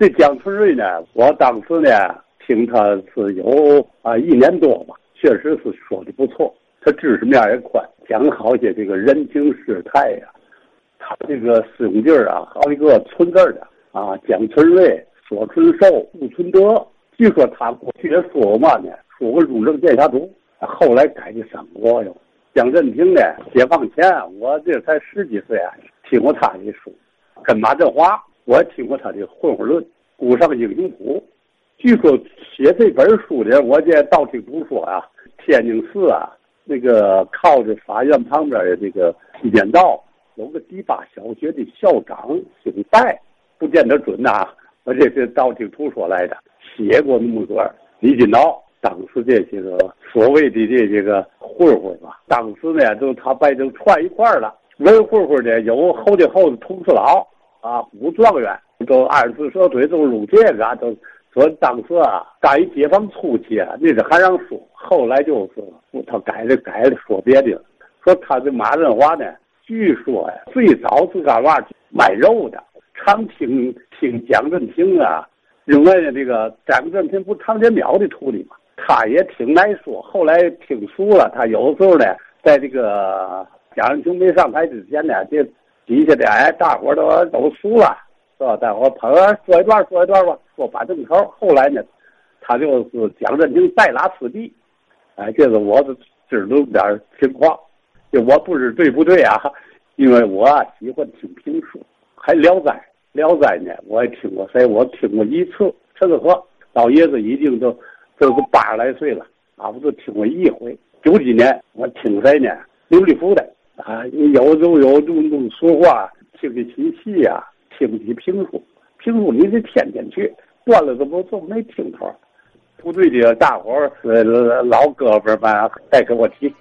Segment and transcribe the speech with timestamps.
[0.00, 1.90] 这姜春瑞呢，我当时呢
[2.46, 10.26] 听他是有啊一年多吧，确实是说的不错，他知识面也宽，讲好些这个人情世态呀。
[10.98, 13.60] 他这个师兄弟啊，好几个存字的
[13.92, 16.82] 啊，蒋春瑞、说春寿、吴存德。
[17.18, 20.30] 据说他过去也说过嘛呢，说过《雍正剑侠图》，
[20.66, 22.16] 后来改的三国哟。
[22.54, 23.20] 蒋振平呢，
[23.54, 24.10] 解放前
[24.40, 25.74] 我这才十几岁啊，
[26.08, 26.90] 听过他的书，
[27.44, 28.18] 跟马振华。
[28.44, 29.82] 我还听过他的《混混论》
[30.16, 31.16] 《古上英雄谱》，
[31.76, 32.18] 据说
[32.56, 35.02] 写这本书的，我这道听途说啊，
[35.38, 36.30] 天津市啊，
[36.64, 40.02] 那个靠着法院旁边的这个西边道，
[40.34, 42.28] 有个第八小学的校长
[42.64, 43.20] 姓戴，
[43.58, 44.48] 不见得准呐，
[44.84, 46.36] 我这是道听途说来的，
[46.76, 49.78] 写过那么个李金刀，当时这些个
[50.12, 57.26] 所谓的这些个混混吧，当时呢都他把都串一块了，文混混呢有后的后的童四老。
[57.60, 60.96] 啊，武状元都二次射腿都入这个，都
[61.32, 65.62] 说当时啊，刚一解放初期啊，那是还让说，后来就是
[66.06, 67.62] 他改了改了，说别的。
[68.02, 69.26] 说他这马振华呢，
[69.62, 71.54] 据说呀，最早是干嘛
[71.90, 72.62] 卖肉的，
[72.94, 75.28] 常听听蒋振平啊，
[75.66, 80.00] 另外呢，这个蒋振平不唐天淼的徒弟嘛，他也挺爱说。
[80.00, 82.06] 后来听熟了，他有时候呢，
[82.42, 85.46] 在这个蒋振平没上台之前呢，这。
[85.90, 87.98] 底下的哎，大伙都都熟了，
[88.38, 88.56] 是吧？
[88.58, 89.12] 大伙捧
[89.44, 91.16] 说一段说一段吧，说把正头。
[91.36, 91.82] 后来呢，
[92.40, 94.52] 他就是蒋振廷带拉四弟，
[95.16, 95.96] 哎，这个我是
[96.28, 97.58] 知道点情况。
[98.12, 99.36] 就我不知对不对啊？
[99.96, 100.46] 因为我
[100.78, 101.80] 喜欢听评书，
[102.14, 102.70] 还《聊斋》。
[103.10, 104.64] 《聊斋》呢，我也听过，谁？
[104.64, 105.74] 我听过一次。
[105.98, 106.40] 陈和
[106.72, 107.76] 老爷子已经都
[108.16, 110.78] 都是八十来岁了，啊，不就听过一回。
[111.02, 112.48] 九几年我听谁呢？
[112.86, 113.44] 刘立福的。
[113.84, 117.42] 啊，有就有动动说话，听得起戏呀，
[117.78, 118.62] 听起评书，
[118.98, 120.32] 评书你得天天去，
[120.64, 122.10] 断了怎么就没听头？
[122.78, 124.24] 部队的大伙儿，呃，
[124.62, 126.52] 老哥们吧再给我提。